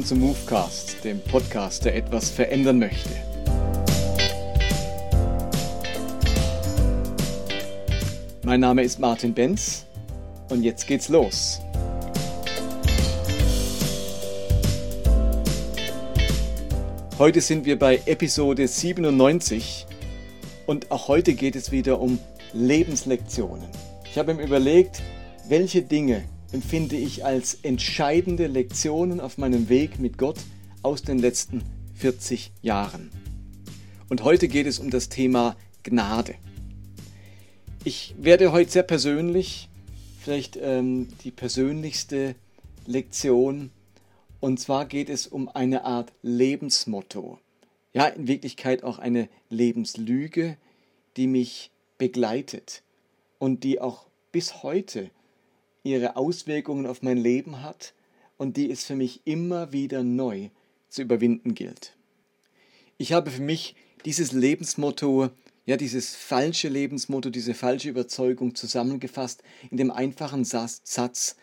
willkommen 0.00 0.04
zum 0.04 0.20
Movecast, 0.20 1.04
dem 1.04 1.20
Podcast, 1.20 1.84
der 1.84 1.94
etwas 1.94 2.30
verändern 2.30 2.78
möchte. 2.78 3.10
Mein 8.42 8.60
Name 8.60 8.82
ist 8.82 8.98
Martin 8.98 9.34
Benz 9.34 9.84
und 10.48 10.62
jetzt 10.62 10.86
geht's 10.86 11.08
los. 11.10 11.60
Heute 17.18 17.42
sind 17.42 17.66
wir 17.66 17.78
bei 17.78 18.00
Episode 18.06 18.68
97 18.68 19.86
und 20.66 20.90
auch 20.90 21.08
heute 21.08 21.34
geht 21.34 21.56
es 21.56 21.72
wieder 21.72 22.00
um 22.00 22.18
Lebenslektionen. 22.54 23.68
Ich 24.10 24.16
habe 24.16 24.32
mir 24.32 24.44
überlegt, 24.44 25.02
welche 25.46 25.82
Dinge 25.82 26.24
empfinde 26.52 26.96
ich 26.96 27.24
als 27.24 27.58
entscheidende 27.62 28.46
Lektionen 28.46 29.20
auf 29.20 29.38
meinem 29.38 29.68
Weg 29.68 29.98
mit 29.98 30.18
Gott 30.18 30.38
aus 30.82 31.02
den 31.02 31.18
letzten 31.18 31.62
40 31.94 32.52
Jahren. 32.62 33.10
Und 34.08 34.24
heute 34.24 34.48
geht 34.48 34.66
es 34.66 34.78
um 34.78 34.90
das 34.90 35.08
Thema 35.08 35.56
Gnade. 35.82 36.34
Ich 37.84 38.14
werde 38.18 38.52
heute 38.52 38.70
sehr 38.70 38.82
persönlich, 38.82 39.68
vielleicht 40.20 40.58
ähm, 40.60 41.08
die 41.24 41.30
persönlichste 41.30 42.34
Lektion, 42.86 43.70
und 44.40 44.58
zwar 44.58 44.86
geht 44.86 45.10
es 45.10 45.26
um 45.26 45.48
eine 45.48 45.84
Art 45.84 46.12
Lebensmotto. 46.22 47.38
Ja, 47.92 48.06
in 48.06 48.26
Wirklichkeit 48.26 48.82
auch 48.82 48.98
eine 48.98 49.28
Lebenslüge, 49.48 50.56
die 51.16 51.26
mich 51.26 51.70
begleitet 51.98 52.82
und 53.38 53.64
die 53.64 53.80
auch 53.80 54.06
bis 54.32 54.62
heute 54.62 55.10
ihre 55.82 56.16
Auswirkungen 56.16 56.86
auf 56.86 57.02
mein 57.02 57.18
Leben 57.18 57.62
hat 57.62 57.94
und 58.36 58.56
die 58.56 58.70
es 58.70 58.84
für 58.84 58.96
mich 58.96 59.22
immer 59.24 59.72
wieder 59.72 60.02
neu 60.02 60.50
zu 60.88 61.02
überwinden 61.02 61.54
gilt. 61.54 61.96
Ich 62.98 63.12
habe 63.12 63.30
für 63.30 63.42
mich 63.42 63.74
dieses 64.04 64.32
Lebensmotto, 64.32 65.30
ja 65.66 65.76
dieses 65.76 66.16
falsche 66.16 66.68
Lebensmotto, 66.68 67.30
diese 67.30 67.54
falsche 67.54 67.88
Überzeugung 67.88 68.54
zusammengefasst 68.54 69.42
in 69.70 69.76
dem 69.76 69.90
einfachen 69.90 70.44
Satz, 70.44 71.36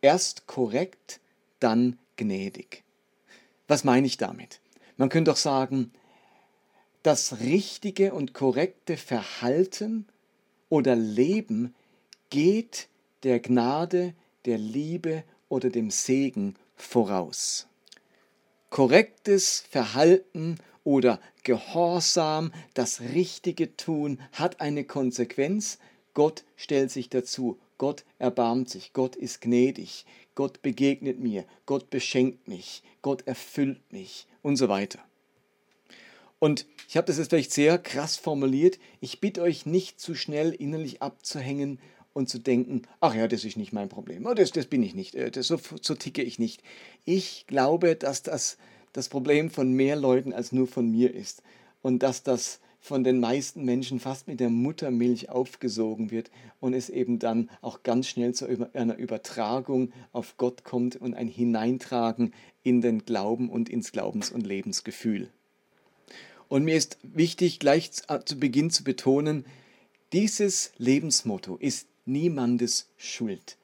erst 0.00 0.46
korrekt, 0.46 1.20
dann 1.60 1.98
gnädig. 2.16 2.82
Was 3.68 3.84
meine 3.84 4.06
ich 4.06 4.16
damit? 4.16 4.60
Man 4.96 5.08
könnte 5.08 5.30
doch 5.30 5.36
sagen, 5.36 5.92
das 7.02 7.40
richtige 7.40 8.12
und 8.14 8.34
korrekte 8.34 8.96
Verhalten 8.96 10.06
oder 10.68 10.94
Leben 10.94 11.74
geht 12.30 12.88
der 13.22 13.40
Gnade, 13.40 14.14
der 14.44 14.58
Liebe 14.58 15.24
oder 15.48 15.70
dem 15.70 15.90
Segen 15.90 16.56
voraus. 16.74 17.66
Korrektes 18.70 19.64
Verhalten 19.68 20.58
oder 20.84 21.20
Gehorsam, 21.42 22.52
das 22.74 23.00
Richtige 23.00 23.76
tun, 23.76 24.20
hat 24.32 24.60
eine 24.60 24.84
Konsequenz. 24.84 25.78
Gott 26.14 26.44
stellt 26.56 26.90
sich 26.90 27.08
dazu. 27.08 27.58
Gott 27.78 28.04
erbarmt 28.18 28.70
sich. 28.70 28.92
Gott 28.92 29.16
ist 29.16 29.40
gnädig. 29.40 30.06
Gott 30.34 30.62
begegnet 30.62 31.18
mir. 31.18 31.44
Gott 31.66 31.90
beschenkt 31.90 32.48
mich. 32.48 32.82
Gott 33.02 33.26
erfüllt 33.26 33.92
mich 33.92 34.26
und 34.42 34.56
so 34.56 34.68
weiter. 34.68 35.00
Und 36.38 36.66
ich 36.88 36.96
habe 36.96 37.06
das 37.06 37.18
jetzt 37.18 37.30
vielleicht 37.30 37.52
sehr 37.52 37.78
krass 37.78 38.16
formuliert. 38.16 38.78
Ich 39.00 39.20
bitte 39.20 39.42
euch 39.42 39.66
nicht 39.66 40.00
zu 40.00 40.14
schnell 40.14 40.52
innerlich 40.52 41.00
abzuhängen 41.00 41.78
und 42.12 42.28
zu 42.28 42.38
denken, 42.38 42.82
ach 43.00 43.14
ja, 43.14 43.28
das 43.28 43.44
ist 43.44 43.56
nicht 43.56 43.72
mein 43.72 43.88
Problem, 43.88 44.26
oh, 44.26 44.34
das, 44.34 44.52
das 44.52 44.66
bin 44.66 44.82
ich 44.82 44.94
nicht, 44.94 45.14
äh, 45.14 45.30
das, 45.30 45.46
so, 45.46 45.58
so 45.80 45.94
ticke 45.94 46.22
ich 46.22 46.38
nicht. 46.38 46.62
Ich 47.04 47.46
glaube, 47.46 47.96
dass 47.96 48.22
das 48.22 48.58
das 48.92 49.08
Problem 49.08 49.50
von 49.50 49.72
mehr 49.72 49.96
Leuten 49.96 50.32
als 50.32 50.52
nur 50.52 50.66
von 50.66 50.90
mir 50.90 51.14
ist 51.14 51.42
und 51.80 52.02
dass 52.02 52.22
das 52.22 52.60
von 52.80 53.04
den 53.04 53.20
meisten 53.20 53.64
Menschen 53.64 54.00
fast 54.00 54.26
mit 54.26 54.40
der 54.40 54.50
Muttermilch 54.50 55.30
aufgesogen 55.30 56.10
wird 56.10 56.30
und 56.58 56.74
es 56.74 56.90
eben 56.90 57.20
dann 57.20 57.48
auch 57.60 57.84
ganz 57.84 58.08
schnell 58.08 58.34
zu 58.34 58.46
einer 58.74 58.96
Übertragung 58.96 59.92
auf 60.12 60.36
Gott 60.36 60.64
kommt 60.64 60.96
und 60.96 61.14
ein 61.14 61.28
Hineintragen 61.28 62.34
in 62.64 62.80
den 62.80 63.04
Glauben 63.04 63.50
und 63.50 63.68
ins 63.68 63.92
Glaubens- 63.92 64.32
und 64.32 64.46
Lebensgefühl. 64.46 65.30
Und 66.48 66.64
mir 66.64 66.76
ist 66.76 66.98
wichtig, 67.02 67.60
gleich 67.60 67.92
zu 67.92 68.38
Beginn 68.38 68.70
zu 68.70 68.82
betonen, 68.82 69.46
dieses 70.12 70.72
Lebensmotto 70.76 71.56
ist 71.56 71.86
niemandes 72.04 72.88
Schuld. 72.96 73.56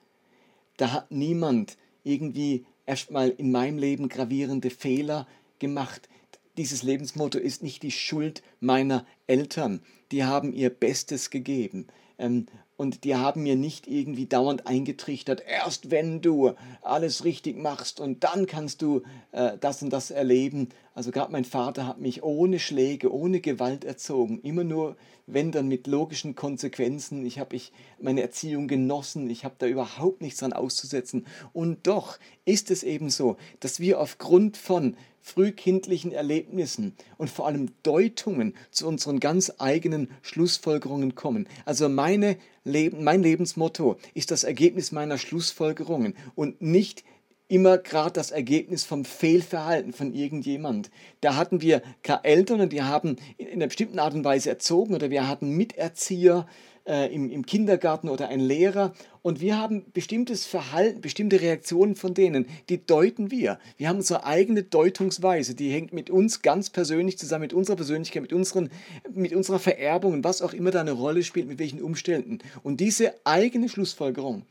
Da 0.76 0.92
hat 0.92 1.10
niemand 1.10 1.76
irgendwie 2.04 2.64
erstmal 2.86 3.30
in 3.30 3.50
meinem 3.50 3.78
Leben 3.78 4.08
gravierende 4.08 4.70
Fehler 4.70 5.26
gemacht. 5.58 6.08
Dieses 6.56 6.82
Lebensmotto 6.82 7.38
ist 7.38 7.62
nicht 7.62 7.82
die 7.82 7.90
Schuld 7.90 8.42
meiner 8.60 9.06
Eltern. 9.26 9.82
Die 10.10 10.24
haben 10.24 10.52
ihr 10.52 10.70
Bestes 10.70 11.30
gegeben. 11.30 11.86
Ähm, 12.18 12.46
und 12.78 13.02
die 13.02 13.16
haben 13.16 13.42
mir 13.42 13.56
nicht 13.56 13.88
irgendwie 13.88 14.26
dauernd 14.26 14.68
eingetrichtert, 14.68 15.42
erst 15.44 15.90
wenn 15.90 16.20
du 16.20 16.52
alles 16.80 17.24
richtig 17.24 17.58
machst 17.58 17.98
und 17.98 18.22
dann 18.22 18.46
kannst 18.46 18.82
du 18.82 19.02
äh, 19.32 19.58
das 19.60 19.82
und 19.82 19.92
das 19.92 20.12
erleben. 20.12 20.68
Also 20.94 21.10
gerade 21.10 21.32
mein 21.32 21.44
Vater 21.44 21.88
hat 21.88 22.00
mich 22.00 22.22
ohne 22.22 22.60
Schläge, 22.60 23.12
ohne 23.12 23.40
Gewalt 23.40 23.84
erzogen, 23.84 24.40
immer 24.42 24.62
nur 24.62 24.96
wenn 25.26 25.50
dann 25.50 25.66
mit 25.66 25.88
logischen 25.88 26.36
Konsequenzen. 26.36 27.26
Ich 27.26 27.40
habe 27.40 27.56
ich 27.56 27.72
meine 28.00 28.22
Erziehung 28.22 28.68
genossen, 28.68 29.28
ich 29.28 29.44
habe 29.44 29.56
da 29.58 29.66
überhaupt 29.66 30.22
nichts 30.22 30.38
dran 30.38 30.52
auszusetzen. 30.52 31.26
Und 31.52 31.86
doch 31.88 32.18
ist 32.44 32.70
es 32.70 32.84
eben 32.84 33.10
so, 33.10 33.36
dass 33.58 33.80
wir 33.80 34.00
aufgrund 34.00 34.56
von 34.56 34.96
frühkindlichen 35.28 36.12
Erlebnissen 36.12 36.94
und 37.18 37.30
vor 37.30 37.46
allem 37.46 37.70
Deutungen 37.82 38.54
zu 38.70 38.88
unseren 38.88 39.20
ganz 39.20 39.52
eigenen 39.58 40.10
Schlussfolgerungen 40.22 41.14
kommen. 41.14 41.46
Also 41.64 41.88
meine 41.88 42.36
Leben, 42.64 43.04
mein 43.04 43.22
Lebensmotto 43.22 43.98
ist 44.14 44.30
das 44.30 44.44
Ergebnis 44.44 44.90
meiner 44.90 45.18
Schlussfolgerungen 45.18 46.14
und 46.34 46.62
nicht 46.62 47.04
immer 47.48 47.78
gerade 47.78 48.12
das 48.12 48.30
Ergebnis 48.30 48.84
vom 48.84 49.04
Fehlverhalten 49.04 49.92
von 49.92 50.12
irgendjemand. 50.12 50.90
Da 51.20 51.36
hatten 51.36 51.62
wir 51.62 51.82
Eltern 52.22 52.60
und 52.60 52.72
die 52.72 52.82
haben 52.82 53.16
in 53.38 53.48
einer 53.48 53.66
bestimmten 53.66 53.98
Art 53.98 54.14
und 54.14 54.24
Weise 54.24 54.50
erzogen 54.50 54.94
oder 54.94 55.10
wir 55.10 55.28
hatten 55.28 55.50
Miterzieher, 55.56 56.46
äh, 56.88 57.14
im, 57.14 57.30
im 57.30 57.46
Kindergarten 57.46 58.08
oder 58.08 58.28
ein 58.28 58.40
Lehrer 58.40 58.94
und 59.22 59.40
wir 59.40 59.58
haben 59.58 59.84
bestimmtes 59.92 60.46
Verhalten, 60.46 61.00
bestimmte 61.00 61.40
Reaktionen 61.40 61.96
von 61.96 62.14
denen, 62.14 62.46
die 62.68 62.84
deuten 62.84 63.30
wir. 63.30 63.58
Wir 63.76 63.88
haben 63.88 63.98
unsere 63.98 64.24
eigene 64.24 64.62
Deutungsweise, 64.62 65.54
die 65.54 65.70
hängt 65.70 65.92
mit 65.92 66.08
uns 66.08 66.42
ganz 66.42 66.70
persönlich 66.70 67.18
zusammen, 67.18 67.42
mit 67.42 67.52
unserer 67.52 67.76
Persönlichkeit, 67.76 68.22
mit, 68.22 68.32
unseren, 68.32 68.70
mit 69.12 69.34
unserer 69.34 69.58
Vererbung 69.58 70.14
und 70.14 70.24
was 70.24 70.40
auch 70.40 70.54
immer 70.54 70.70
da 70.70 70.80
eine 70.80 70.92
Rolle 70.92 71.22
spielt, 71.22 71.46
mit 71.46 71.58
welchen 71.58 71.82
Umständen. 71.82 72.38
Und 72.62 72.80
diese 72.80 73.14
eigene 73.24 73.68
Schlussfolgerung, 73.68 74.44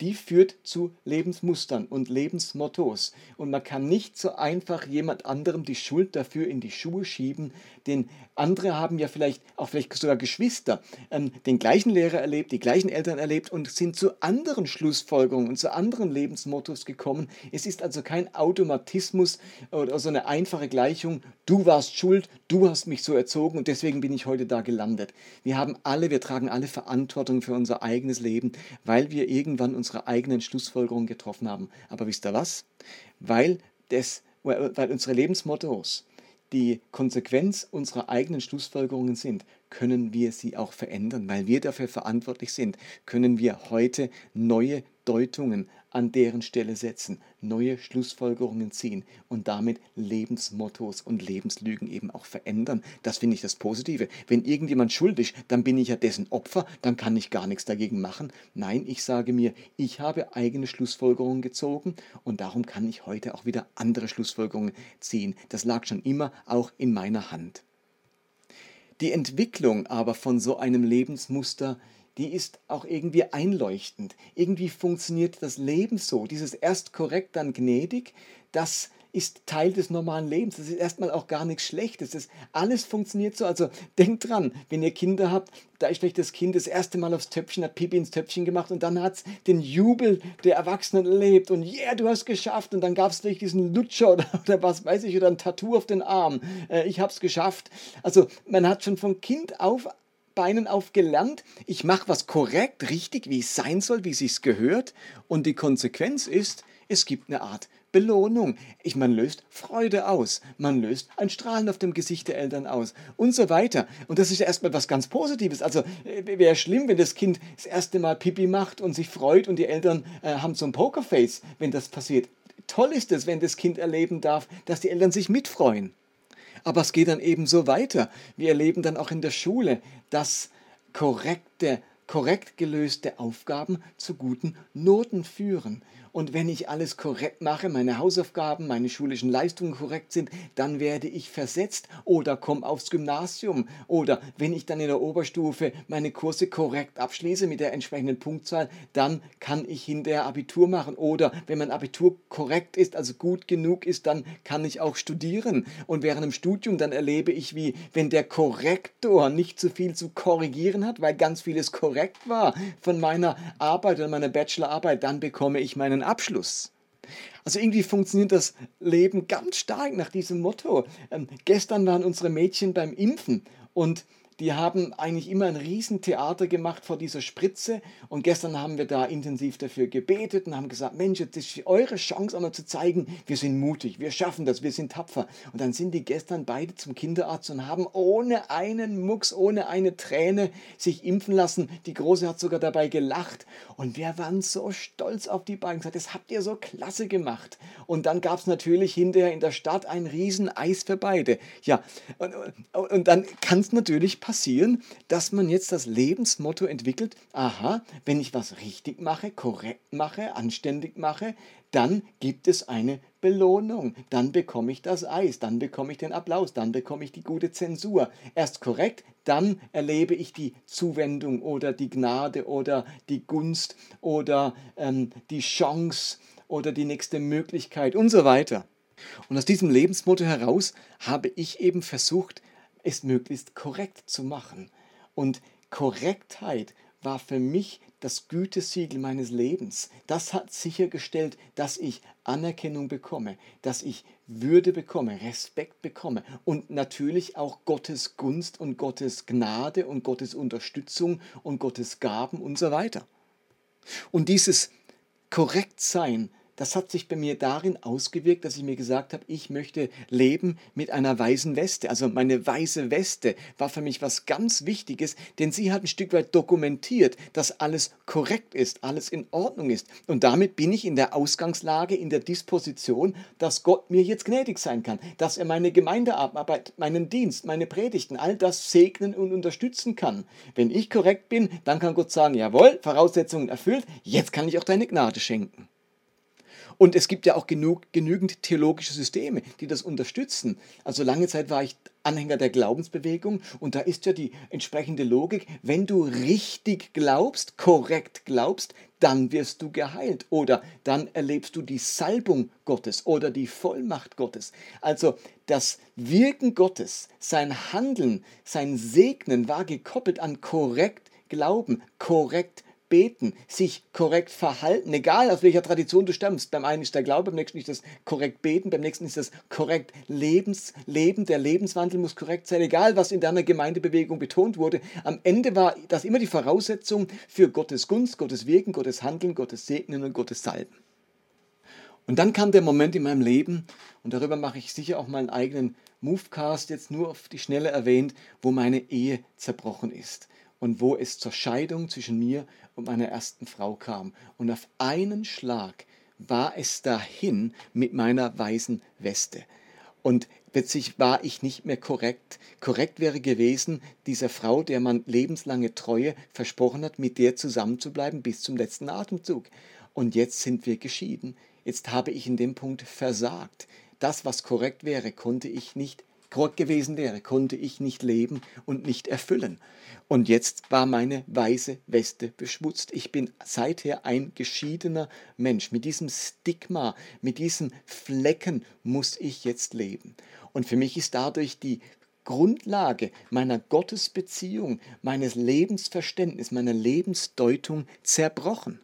die 0.00 0.14
führt 0.14 0.56
zu 0.64 0.92
Lebensmustern 1.04 1.86
und 1.86 2.08
Lebensmottos. 2.08 3.12
Und 3.36 3.50
man 3.50 3.62
kann 3.62 3.88
nicht 3.88 4.18
so 4.18 4.34
einfach 4.34 4.86
jemand 4.86 5.26
anderem 5.26 5.64
die 5.64 5.74
Schuld 5.74 6.16
dafür 6.16 6.48
in 6.48 6.60
die 6.60 6.70
Schuhe 6.70 7.04
schieben, 7.04 7.52
denn 7.86 8.08
andere 8.34 8.74
haben 8.74 8.98
ja 8.98 9.06
vielleicht, 9.06 9.42
auch 9.56 9.68
vielleicht 9.68 9.94
sogar 9.94 10.16
Geschwister, 10.16 10.82
ähm, 11.10 11.30
den 11.46 11.58
gleichen 11.58 11.90
Lehrer 11.90 12.18
erlebt, 12.18 12.50
die 12.50 12.58
gleichen 12.58 12.88
Eltern 12.88 13.18
erlebt 13.18 13.52
und 13.52 13.70
sind 13.70 13.94
zu 13.94 14.20
anderen 14.20 14.66
Schlussfolgerungen 14.66 15.48
und 15.48 15.56
zu 15.56 15.72
anderen 15.72 16.10
Lebensmottos 16.10 16.84
gekommen. 16.84 17.28
Es 17.52 17.66
ist 17.66 17.82
also 17.82 18.02
kein 18.02 18.34
Automatismus 18.34 19.38
oder 19.70 19.98
so 19.98 20.08
eine 20.08 20.26
einfache 20.26 20.68
Gleichung, 20.68 21.22
du 21.46 21.66
warst 21.66 21.96
schuld, 21.96 22.28
du 22.48 22.68
hast 22.68 22.86
mich 22.86 23.02
so 23.02 23.14
erzogen 23.14 23.58
und 23.58 23.68
deswegen 23.68 24.00
bin 24.00 24.12
ich 24.12 24.26
heute 24.26 24.46
da 24.46 24.62
gelandet. 24.62 25.14
Wir 25.44 25.56
haben 25.56 25.76
alle, 25.84 26.10
wir 26.10 26.20
tragen 26.20 26.48
alle 26.48 26.66
Verantwortung 26.66 27.42
für 27.42 27.54
unser 27.54 27.82
eigenes 27.82 28.20
Leben, 28.20 28.52
weil 28.84 29.10
wir 29.10 29.28
irgendwann 29.28 29.74
unsere 29.84 30.06
eigenen 30.06 30.40
Schlussfolgerungen 30.40 31.06
getroffen 31.06 31.46
haben. 31.46 31.68
Aber 31.90 32.06
wisst 32.06 32.24
ihr 32.24 32.32
was? 32.32 32.64
Weil, 33.20 33.58
das, 33.90 34.22
weil 34.42 34.90
unsere 34.90 35.12
Lebensmottos 35.12 36.06
die 36.52 36.80
Konsequenz 36.90 37.68
unserer 37.70 38.08
eigenen 38.08 38.40
Schlussfolgerungen 38.40 39.14
sind, 39.14 39.44
können 39.74 40.12
wir 40.14 40.30
sie 40.30 40.56
auch 40.56 40.72
verändern, 40.72 41.28
weil 41.28 41.48
wir 41.48 41.60
dafür 41.60 41.88
verantwortlich 41.88 42.52
sind, 42.52 42.78
können 43.06 43.38
wir 43.38 43.70
heute 43.70 44.08
neue 44.32 44.84
Deutungen 45.04 45.68
an 45.90 46.12
deren 46.12 46.42
Stelle 46.42 46.76
setzen, 46.76 47.20
neue 47.40 47.76
Schlussfolgerungen 47.76 48.70
ziehen 48.70 49.04
und 49.28 49.48
damit 49.48 49.80
Lebensmottos 49.96 51.02
und 51.02 51.26
Lebenslügen 51.26 51.90
eben 51.90 52.10
auch 52.12 52.24
verändern. 52.24 52.82
Das 53.02 53.18
finde 53.18 53.34
ich 53.34 53.40
das 53.40 53.56
Positive. 53.56 54.08
Wenn 54.28 54.44
irgendjemand 54.44 54.92
schuld 54.92 55.18
ist, 55.18 55.34
dann 55.48 55.64
bin 55.64 55.76
ich 55.76 55.88
ja 55.88 55.96
dessen 55.96 56.28
Opfer, 56.30 56.66
dann 56.80 56.96
kann 56.96 57.16
ich 57.16 57.30
gar 57.30 57.46
nichts 57.46 57.64
dagegen 57.64 58.00
machen. 58.00 58.32
Nein, 58.54 58.84
ich 58.86 59.02
sage 59.02 59.32
mir, 59.32 59.54
ich 59.76 60.00
habe 60.00 60.36
eigene 60.36 60.68
Schlussfolgerungen 60.68 61.42
gezogen 61.42 61.96
und 62.22 62.40
darum 62.40 62.64
kann 62.64 62.88
ich 62.88 63.06
heute 63.06 63.34
auch 63.34 63.44
wieder 63.44 63.66
andere 63.74 64.06
Schlussfolgerungen 64.06 64.72
ziehen. 65.00 65.34
Das 65.48 65.64
lag 65.64 65.84
schon 65.84 66.02
immer 66.02 66.32
auch 66.46 66.72
in 66.78 66.92
meiner 66.92 67.32
Hand. 67.32 67.64
Die 69.00 69.12
Entwicklung 69.12 69.86
aber 69.86 70.14
von 70.14 70.40
so 70.40 70.56
einem 70.56 70.84
Lebensmuster 70.84 71.78
die 72.18 72.32
ist 72.32 72.60
auch 72.68 72.84
irgendwie 72.84 73.24
einleuchtend. 73.24 74.14
Irgendwie 74.34 74.68
funktioniert 74.68 75.38
das 75.40 75.58
Leben 75.58 75.98
so, 75.98 76.26
dieses 76.26 76.54
erst 76.54 76.92
korrekt, 76.92 77.36
dann 77.36 77.52
gnädig, 77.52 78.14
das 78.52 78.90
ist 79.14 79.42
Teil 79.46 79.72
des 79.72 79.90
normalen 79.90 80.28
Lebens. 80.28 80.56
Das 80.56 80.68
ist 80.68 80.74
erstmal 80.74 81.12
auch 81.12 81.28
gar 81.28 81.44
nichts 81.44 81.64
Schlechtes. 81.64 82.10
Das 82.10 82.28
alles 82.50 82.84
funktioniert 82.84 83.36
so. 83.36 83.46
Also 83.46 83.68
denkt 83.96 84.28
dran, 84.28 84.52
wenn 84.70 84.82
ihr 84.82 84.90
Kinder 84.90 85.30
habt, 85.30 85.52
da 85.78 85.86
ist 85.86 86.00
vielleicht 86.00 86.18
das 86.18 86.32
Kind 86.32 86.56
das 86.56 86.66
erste 86.66 86.98
Mal 86.98 87.14
aufs 87.14 87.30
Töpfchen, 87.30 87.62
hat 87.62 87.76
Pipi 87.76 87.96
ins 87.96 88.10
Töpfchen 88.10 88.44
gemacht 88.44 88.72
und 88.72 88.82
dann 88.82 89.00
hat 89.00 89.14
es 89.14 89.24
den 89.46 89.60
Jubel 89.60 90.20
der 90.42 90.56
Erwachsenen 90.56 91.06
erlebt 91.06 91.52
und 91.52 91.62
yeah, 91.62 91.94
du 91.94 92.08
hast 92.08 92.24
geschafft 92.24 92.74
und 92.74 92.80
dann 92.80 92.94
gab 92.94 93.12
es 93.12 93.20
vielleicht 93.20 93.40
diesen 93.40 93.72
Lutscher 93.72 94.12
oder, 94.14 94.26
oder 94.42 94.62
was 94.62 94.84
weiß 94.84 95.04
ich 95.04 95.16
oder 95.16 95.28
ein 95.28 95.38
Tattoo 95.38 95.76
auf 95.76 95.86
den 95.86 96.02
Arm. 96.02 96.40
Äh, 96.68 96.88
ich 96.88 96.98
es 96.98 97.20
geschafft. 97.20 97.70
Also 98.02 98.26
man 98.48 98.68
hat 98.68 98.82
schon 98.82 98.96
von 98.96 99.20
Kind 99.20 99.60
auf 99.60 99.86
Beinen 100.34 100.66
auf 100.66 100.92
gelernt, 100.92 101.44
ich 101.66 101.84
mache 101.84 102.08
was 102.08 102.26
korrekt, 102.26 102.90
richtig, 102.90 103.30
wie 103.30 103.38
es 103.38 103.54
sein 103.54 103.80
soll, 103.80 104.04
wie 104.04 104.10
es 104.10 104.18
sich 104.18 104.42
gehört. 104.42 104.92
Und 105.28 105.46
die 105.46 105.54
Konsequenz 105.54 106.26
ist, 106.26 106.64
es 106.88 107.06
gibt 107.06 107.28
eine 107.28 107.40
Art 107.40 107.68
Belohnung. 107.94 108.56
Ich, 108.82 108.96
man 108.96 109.12
löst 109.12 109.44
Freude 109.50 110.08
aus. 110.08 110.40
Man 110.58 110.82
löst 110.82 111.08
ein 111.16 111.30
Strahlen 111.30 111.68
auf 111.68 111.78
dem 111.78 111.94
Gesicht 111.94 112.26
der 112.26 112.36
Eltern 112.36 112.66
aus 112.66 112.92
und 113.16 113.32
so 113.36 113.48
weiter. 113.48 113.86
Und 114.08 114.18
das 114.18 114.32
ist 114.32 114.40
ja 114.40 114.46
erstmal 114.46 114.72
was 114.72 114.88
ganz 114.88 115.06
Positives. 115.06 115.62
Also 115.62 115.84
äh, 116.04 116.38
wäre 116.38 116.56
schlimm, 116.56 116.88
wenn 116.88 116.96
das 116.96 117.14
Kind 117.14 117.38
das 117.54 117.66
erste 117.66 118.00
Mal 118.00 118.16
Pipi 118.16 118.48
macht 118.48 118.80
und 118.80 118.94
sich 118.94 119.08
freut 119.08 119.46
und 119.46 119.60
die 119.60 119.66
Eltern 119.66 120.04
äh, 120.22 120.34
haben 120.34 120.56
so 120.56 120.66
ein 120.66 120.72
Pokerface, 120.72 121.42
wenn 121.60 121.70
das 121.70 121.86
passiert. 121.86 122.28
Toll 122.66 122.90
ist 122.92 123.12
es, 123.12 123.28
wenn 123.28 123.38
das 123.38 123.56
Kind 123.56 123.78
erleben 123.78 124.20
darf, 124.20 124.48
dass 124.64 124.80
die 124.80 124.90
Eltern 124.90 125.12
sich 125.12 125.28
mitfreuen. 125.28 125.94
Aber 126.64 126.80
es 126.80 126.92
geht 126.92 127.06
dann 127.06 127.20
eben 127.20 127.46
so 127.46 127.68
weiter. 127.68 128.10
Wir 128.36 128.48
erleben 128.48 128.82
dann 128.82 128.96
auch 128.96 129.12
in 129.12 129.20
der 129.20 129.30
Schule, 129.30 129.80
dass 130.10 130.48
korrekte, 130.92 131.80
korrekt 132.06 132.56
gelöste 132.56 133.18
Aufgaben 133.18 133.82
zu 133.96 134.14
guten 134.14 134.56
Noten 134.72 135.24
führen. 135.24 135.82
Und 136.12 136.32
wenn 136.32 136.48
ich 136.48 136.68
alles 136.68 136.96
korrekt 136.96 137.42
mache, 137.42 137.68
meine 137.68 137.98
Hausaufgaben, 137.98 138.68
meine 138.68 138.88
schulischen 138.88 139.30
Leistungen 139.30 139.74
korrekt 139.74 140.12
sind, 140.12 140.30
dann 140.54 140.78
werde 140.78 141.08
ich 141.08 141.28
versetzt 141.28 141.88
oder 142.04 142.36
komme 142.36 142.64
aufs 142.64 142.90
Gymnasium. 142.90 143.68
Oder 143.88 144.20
wenn 144.38 144.52
ich 144.52 144.64
dann 144.64 144.78
in 144.78 144.86
der 144.86 145.00
Oberstufe 145.00 145.72
meine 145.88 146.12
Kurse 146.12 146.46
korrekt 146.46 147.00
abschließe 147.00 147.48
mit 147.48 147.58
der 147.58 147.72
entsprechenden 147.72 148.20
Punktzahl, 148.20 148.70
dann 148.92 149.22
kann 149.40 149.64
ich 149.68 149.82
hinterher 149.82 150.24
Abitur 150.24 150.68
machen. 150.68 150.94
Oder 150.94 151.32
wenn 151.48 151.58
mein 151.58 151.72
Abitur 151.72 152.16
korrekt 152.28 152.76
ist, 152.76 152.94
also 152.94 153.14
gut 153.14 153.48
genug 153.48 153.84
ist, 153.84 154.06
dann 154.06 154.24
kann 154.44 154.64
ich 154.64 154.80
auch 154.80 154.94
studieren. 154.94 155.66
Und 155.88 156.04
während 156.04 156.22
dem 156.22 156.30
Studium 156.30 156.78
dann 156.78 156.92
erlebe 156.92 157.32
ich, 157.32 157.56
wie 157.56 157.74
wenn 157.92 158.08
der 158.08 158.22
Korrektor 158.22 159.30
nicht 159.30 159.58
zu 159.58 159.68
viel 159.68 159.96
zu 159.96 160.10
korrigieren 160.10 160.86
hat, 160.86 161.00
weil 161.00 161.14
ganz 161.14 161.42
vieles 161.42 161.72
korrekt 161.72 161.93
war 162.26 162.54
von 162.80 163.00
meiner 163.00 163.36
Arbeit 163.58 163.98
oder 163.98 164.08
meiner 164.08 164.28
Bachelorarbeit, 164.28 165.02
dann 165.02 165.20
bekomme 165.20 165.60
ich 165.60 165.76
meinen 165.76 166.02
Abschluss. 166.02 166.72
Also 167.44 167.58
irgendwie 167.58 167.82
funktioniert 167.82 168.32
das 168.32 168.54
Leben 168.80 169.28
ganz 169.28 169.58
stark 169.58 169.94
nach 169.94 170.10
diesem 170.10 170.40
Motto. 170.40 170.86
Ähm, 171.10 171.28
gestern 171.44 171.86
waren 171.86 172.04
unsere 172.04 172.30
Mädchen 172.30 172.72
beim 172.72 172.94
Impfen 172.94 173.44
und 173.74 174.04
die 174.40 174.52
haben 174.52 174.92
eigentlich 174.94 175.30
immer 175.30 175.46
ein 175.46 175.56
Riesentheater 175.56 176.46
gemacht 176.46 176.84
vor 176.84 176.98
dieser 176.98 177.20
Spritze 177.20 177.80
und 178.08 178.24
gestern 178.24 178.60
haben 178.60 178.78
wir 178.78 178.86
da 178.86 179.04
intensiv 179.04 179.58
dafür 179.58 179.86
gebetet 179.86 180.46
und 180.46 180.56
haben 180.56 180.68
gesagt, 180.68 180.96
Mensch, 180.96 181.20
jetzt 181.20 181.36
ist 181.36 181.66
eure 181.66 181.96
Chance 181.96 182.36
einmal 182.36 182.52
zu 182.52 182.66
zeigen, 182.66 183.06
wir 183.26 183.36
sind 183.36 183.58
mutig, 183.60 184.00
wir 184.00 184.10
schaffen 184.10 184.44
das, 184.44 184.62
wir 184.62 184.72
sind 184.72 184.92
tapfer. 184.92 185.28
Und 185.52 185.60
dann 185.60 185.72
sind 185.72 185.92
die 185.92 186.04
gestern 186.04 186.44
beide 186.44 186.74
zum 186.74 186.94
Kinderarzt 186.94 187.50
und 187.50 187.66
haben 187.66 187.86
ohne 187.92 188.50
einen 188.50 189.00
Mucks, 189.00 189.32
ohne 189.32 189.68
eine 189.68 189.96
Träne 189.96 190.50
sich 190.78 191.04
impfen 191.04 191.34
lassen. 191.34 191.68
Die 191.86 191.94
Große 191.94 192.28
hat 192.28 192.40
sogar 192.40 192.60
dabei 192.60 192.88
gelacht 192.88 193.46
und 193.76 193.96
wir 193.96 194.18
waren 194.18 194.42
so 194.42 194.72
stolz 194.72 195.28
auf 195.28 195.44
die 195.44 195.56
beiden, 195.56 195.78
gesagt, 195.78 195.96
das 195.96 196.14
habt 196.14 196.30
ihr 196.30 196.42
so 196.42 196.56
klasse 196.56 197.06
gemacht. 197.06 197.58
Und 197.86 198.06
dann 198.06 198.20
gab 198.20 198.38
es 198.38 198.46
natürlich 198.46 198.94
hinterher 198.94 199.32
in 199.32 199.40
der 199.40 199.52
Stadt 199.52 199.86
ein 199.86 200.06
Rieseneis 200.06 200.82
für 200.82 200.96
beide. 200.96 201.38
Ja, 201.62 201.82
und, 202.18 202.34
und 202.90 203.08
dann 203.08 203.24
kann 203.40 203.60
es 203.60 203.72
natürlich 203.72 204.20
passieren, 204.24 204.82
dass 205.08 205.32
man 205.32 205.50
jetzt 205.50 205.70
das 205.70 205.84
Lebensmotto 205.84 206.64
entwickelt, 206.64 207.14
aha, 207.34 207.84
wenn 208.06 208.20
ich 208.20 208.32
was 208.32 208.56
richtig 208.62 208.98
mache, 208.98 209.30
korrekt 209.30 209.92
mache, 209.92 210.34
anständig 210.34 210.96
mache, 210.96 211.34
dann 211.72 212.00
gibt 212.20 212.48
es 212.48 212.66
eine 212.66 213.00
Belohnung. 213.20 213.94
Dann 214.08 214.32
bekomme 214.32 214.72
ich 214.72 214.80
das 214.80 215.04
Eis, 215.04 215.40
dann 215.40 215.58
bekomme 215.58 215.92
ich 215.92 215.98
den 215.98 216.14
Applaus, 216.14 216.54
dann 216.54 216.72
bekomme 216.72 217.04
ich 217.04 217.12
die 217.12 217.22
gute 217.22 217.52
Zensur. 217.52 218.10
Erst 218.34 218.62
korrekt, 218.62 219.04
dann 219.24 219.60
erlebe 219.72 220.14
ich 220.14 220.32
die 220.32 220.54
Zuwendung 220.64 221.42
oder 221.42 221.74
die 221.74 221.90
Gnade 221.90 222.46
oder 222.48 222.86
die 223.10 223.26
Gunst 223.26 223.76
oder 224.00 224.54
ähm, 224.78 225.10
die 225.28 225.40
Chance 225.40 226.16
oder 226.48 226.72
die 226.72 226.86
nächste 226.86 227.18
Möglichkeit 227.18 227.94
und 227.94 228.08
so 228.08 228.24
weiter. 228.24 228.64
Und 229.28 229.36
aus 229.36 229.44
diesem 229.44 229.68
Lebensmotto 229.68 230.24
heraus 230.24 230.72
habe 231.00 231.28
ich 231.28 231.60
eben 231.60 231.82
versucht, 231.82 232.40
es 232.84 233.02
möglichst 233.02 233.54
korrekt 233.54 234.08
zu 234.08 234.22
machen. 234.22 234.70
Und 235.14 235.40
Korrektheit 235.70 236.74
war 237.02 237.18
für 237.18 237.38
mich 237.38 237.80
das 238.00 238.28
Gütesiegel 238.28 238.98
meines 238.98 239.30
Lebens. 239.30 239.90
Das 240.06 240.32
hat 240.32 240.52
sichergestellt, 240.52 241.36
dass 241.54 241.76
ich 241.78 242.02
Anerkennung 242.24 242.88
bekomme, 242.88 243.36
dass 243.62 243.82
ich 243.82 244.04
Würde 244.26 244.72
bekomme, 244.72 245.20
Respekt 245.20 245.82
bekomme 245.82 246.24
und 246.44 246.70
natürlich 246.70 247.36
auch 247.36 247.64
Gottes 247.64 248.16
Gunst 248.16 248.58
und 248.58 248.78
Gottes 248.78 249.26
Gnade 249.26 249.86
und 249.86 250.02
Gottes 250.02 250.34
Unterstützung 250.34 251.20
und 251.42 251.58
Gottes 251.58 252.00
Gaben 252.00 252.40
und 252.40 252.58
so 252.58 252.70
weiter. 252.70 253.06
Und 254.10 254.28
dieses 254.28 254.70
Korrektsein 255.30 256.30
das 256.56 256.76
hat 256.76 256.90
sich 256.90 257.08
bei 257.08 257.16
mir 257.16 257.38
darin 257.38 257.78
ausgewirkt, 257.82 258.44
dass 258.44 258.56
ich 258.56 258.62
mir 258.62 258.76
gesagt 258.76 259.12
habe, 259.12 259.24
ich 259.26 259.50
möchte 259.50 259.88
leben 260.08 260.58
mit 260.74 260.90
einer 260.90 261.18
weißen 261.18 261.56
Weste. 261.56 261.90
Also 261.90 262.08
meine 262.08 262.46
weiße 262.46 262.90
Weste 262.90 263.34
war 263.58 263.68
für 263.68 263.80
mich 263.80 264.02
was 264.02 264.26
ganz 264.26 264.64
Wichtiges, 264.64 265.16
denn 265.38 265.52
sie 265.52 265.72
hat 265.72 265.82
ein 265.82 265.88
Stück 265.88 266.12
weit 266.12 266.34
dokumentiert, 266.34 267.16
dass 267.32 267.60
alles 267.60 267.90
korrekt 268.06 268.54
ist, 268.54 268.84
alles 268.84 269.08
in 269.08 269.26
Ordnung 269.30 269.70
ist. 269.70 269.86
Und 270.06 270.24
damit 270.24 270.56
bin 270.56 270.72
ich 270.72 270.84
in 270.84 270.96
der 270.96 271.14
Ausgangslage, 271.14 271.94
in 271.94 272.10
der 272.10 272.20
Disposition, 272.20 273.16
dass 273.38 273.62
Gott 273.62 273.90
mir 273.90 274.02
jetzt 274.02 274.24
gnädig 274.24 274.58
sein 274.58 274.82
kann, 274.82 274.98
dass 275.18 275.38
er 275.38 275.44
meine 275.44 275.72
Gemeindearbeit, 275.72 276.72
meinen 276.76 277.08
Dienst, 277.08 277.46
meine 277.46 277.66
Predigten, 277.66 278.16
all 278.16 278.36
das 278.36 278.70
segnen 278.70 279.14
und 279.14 279.32
unterstützen 279.32 279.96
kann. 279.96 280.24
Wenn 280.54 280.70
ich 280.70 280.90
korrekt 280.90 281.28
bin, 281.28 281.48
dann 281.64 281.78
kann 281.78 281.94
Gott 281.94 282.10
sagen, 282.10 282.34
jawohl, 282.34 282.78
Voraussetzungen 282.82 283.48
erfüllt, 283.48 283.84
jetzt 284.02 284.32
kann 284.32 284.48
ich 284.48 284.58
auch 284.58 284.64
deine 284.64 284.86
Gnade 284.86 285.20
schenken. 285.20 285.68
Und 286.78 286.94
es 286.94 287.08
gibt 287.08 287.26
ja 287.26 287.36
auch 287.36 287.46
genug, 287.46 287.82
genügend 287.92 288.42
theologische 288.42 288.94
Systeme, 288.94 289.42
die 289.60 289.66
das 289.66 289.82
unterstützen. 289.82 290.58
Also 290.84 291.02
lange 291.02 291.28
Zeit 291.28 291.50
war 291.50 291.62
ich 291.62 291.76
Anhänger 292.02 292.36
der 292.36 292.50
Glaubensbewegung 292.50 293.40
und 293.60 293.74
da 293.74 293.80
ist 293.80 294.04
ja 294.06 294.12
die 294.12 294.32
entsprechende 294.50 295.04
Logik, 295.04 295.46
wenn 295.62 295.86
du 295.86 296.02
richtig 296.02 296.92
glaubst, 296.92 297.56
korrekt 297.56 298.26
glaubst, 298.26 298.74
dann 299.00 299.32
wirst 299.32 299.62
du 299.62 299.70
geheilt 299.70 300.26
oder 300.30 300.62
dann 300.84 301.08
erlebst 301.14 301.56
du 301.56 301.62
die 301.62 301.78
Salbung 301.78 302.50
Gottes 302.64 303.06
oder 303.06 303.30
die 303.30 303.46
Vollmacht 303.46 304.16
Gottes. 304.16 304.52
Also 304.80 305.18
das 305.46 305.78
Wirken 305.96 306.54
Gottes, 306.54 307.08
sein 307.18 307.72
Handeln, 307.72 308.24
sein 308.44 308.76
Segnen 308.76 309.48
war 309.48 309.64
gekoppelt 309.64 310.20
an 310.20 310.40
korrekt 310.40 311.10
Glauben, 311.28 311.82
korrekt 311.98 312.64
beten, 312.88 313.34
sich 313.48 313.82
korrekt 313.92 314.30
verhalten, 314.30 314.92
egal 314.92 315.30
aus 315.30 315.42
welcher 315.42 315.62
Tradition 315.62 316.06
du 316.06 316.12
stammst. 316.12 316.50
Beim 316.50 316.64
einen 316.64 316.82
ist 316.82 316.94
der 316.94 317.02
Glaube, 317.02 317.30
beim 317.30 317.36
nächsten 317.36 317.58
ist 317.58 317.68
das 317.68 317.82
korrekt 318.04 318.42
beten, 318.42 318.70
beim 318.70 318.80
nächsten 318.80 319.06
ist 319.06 319.16
das 319.16 319.30
korrekt 319.48 319.92
Lebens, 320.06 320.72
Leben, 320.86 321.26
der 321.26 321.38
Lebenswandel 321.38 321.98
muss 321.98 322.16
korrekt 322.16 322.46
sein, 322.46 322.60
egal 322.60 322.96
was 322.96 323.12
in 323.12 323.20
deiner 323.20 323.42
Gemeindebewegung 323.42 324.18
betont 324.18 324.58
wurde. 324.58 324.80
Am 325.02 325.18
Ende 325.24 325.56
war 325.56 325.74
das 325.88 326.04
immer 326.04 326.18
die 326.18 326.26
Voraussetzung 326.26 327.08
für 327.28 327.48
Gottes 327.48 327.88
Gunst, 327.88 328.18
Gottes 328.18 328.46
Wirken, 328.46 328.72
Gottes 328.72 329.02
Handeln, 329.02 329.34
Gottes 329.34 329.66
Segnen 329.66 330.02
und 330.04 330.12
Gottes 330.12 330.42
Salben. 330.42 330.74
Und 332.06 332.18
dann 332.18 332.34
kam 332.34 332.52
der 332.52 332.62
Moment 332.62 332.94
in 332.94 333.02
meinem 333.02 333.22
Leben, 333.22 333.66
und 334.02 334.12
darüber 334.12 334.36
mache 334.36 334.58
ich 334.58 334.74
sicher 334.74 334.98
auch 334.98 335.08
mal 335.08 335.18
einen 335.18 335.30
eigenen 335.30 335.76
Movecast 336.02 336.68
jetzt 336.68 336.90
nur 336.90 337.08
auf 337.08 337.28
die 337.28 337.38
Schnelle 337.38 337.70
erwähnt, 337.70 338.14
wo 338.42 338.50
meine 338.50 338.90
Ehe 338.90 339.20
zerbrochen 339.36 339.90
ist 339.90 340.28
und 340.64 340.80
wo 340.80 340.96
es 340.96 341.18
zur 341.18 341.30
Scheidung 341.30 341.90
zwischen 341.90 342.18
mir 342.18 342.46
und 342.74 342.86
meiner 342.86 343.08
ersten 343.08 343.46
Frau 343.46 343.74
kam. 343.74 344.14
Und 344.38 344.50
auf 344.50 344.66
einen 344.78 345.26
Schlag 345.26 345.84
war 346.16 346.56
es 346.56 346.80
dahin 346.80 347.52
mit 347.74 347.92
meiner 347.92 348.38
weißen 348.38 348.80
Weste. 348.98 349.44
Und 350.02 350.26
plötzlich 350.52 350.98
war 350.98 351.22
ich 351.22 351.42
nicht 351.42 351.66
mehr 351.66 351.76
korrekt. 351.76 352.38
Korrekt 352.60 352.98
wäre 352.98 353.20
gewesen, 353.20 353.82
dieser 354.06 354.30
Frau, 354.30 354.62
der 354.62 354.80
man 354.80 355.04
lebenslange 355.04 355.74
Treue 355.74 356.14
versprochen 356.32 356.82
hat, 356.82 356.98
mit 356.98 357.18
der 357.18 357.36
zusammenzubleiben 357.36 358.22
bis 358.22 358.40
zum 358.40 358.56
letzten 358.56 358.88
Atemzug. 358.88 359.44
Und 359.92 360.14
jetzt 360.14 360.40
sind 360.40 360.64
wir 360.64 360.78
geschieden. 360.78 361.36
Jetzt 361.66 361.92
habe 361.92 362.10
ich 362.10 362.26
in 362.26 362.38
dem 362.38 362.54
Punkt 362.54 362.80
versagt. 362.80 363.68
Das, 363.98 364.24
was 364.24 364.42
korrekt 364.42 364.82
wäre, 364.82 365.12
konnte 365.12 365.48
ich 365.48 365.76
nicht 365.76 366.04
Gott 366.34 366.56
gewesen 366.56 366.96
wäre, 366.96 367.20
konnte 367.20 367.54
ich 367.54 367.78
nicht 367.78 368.02
leben 368.02 368.40
und 368.66 368.84
nicht 368.84 369.06
erfüllen. 369.06 369.60
Und 370.08 370.28
jetzt 370.28 370.68
war 370.68 370.84
meine 370.84 371.22
weiße 371.28 371.78
Weste 371.86 372.26
beschmutzt. 372.36 372.90
Ich 372.92 373.12
bin 373.12 373.30
seither 373.44 374.04
ein 374.04 374.32
geschiedener 374.34 375.08
Mensch. 375.36 375.70
Mit 375.70 375.84
diesem 375.84 376.08
Stigma, 376.08 376.96
mit 377.22 377.38
diesen 377.38 377.72
Flecken 377.86 378.64
muss 378.82 379.16
ich 379.16 379.44
jetzt 379.44 379.74
leben. 379.74 380.16
Und 380.52 380.66
für 380.66 380.76
mich 380.76 380.96
ist 380.96 381.14
dadurch 381.14 381.60
die 381.60 381.78
Grundlage 382.24 383.12
meiner 383.30 383.60
Gottesbeziehung, 383.60 384.80
meines 385.02 385.36
Lebensverständnisses, 385.36 386.50
meiner 386.50 386.72
Lebensdeutung 386.72 387.86
zerbrochen. 388.02 388.80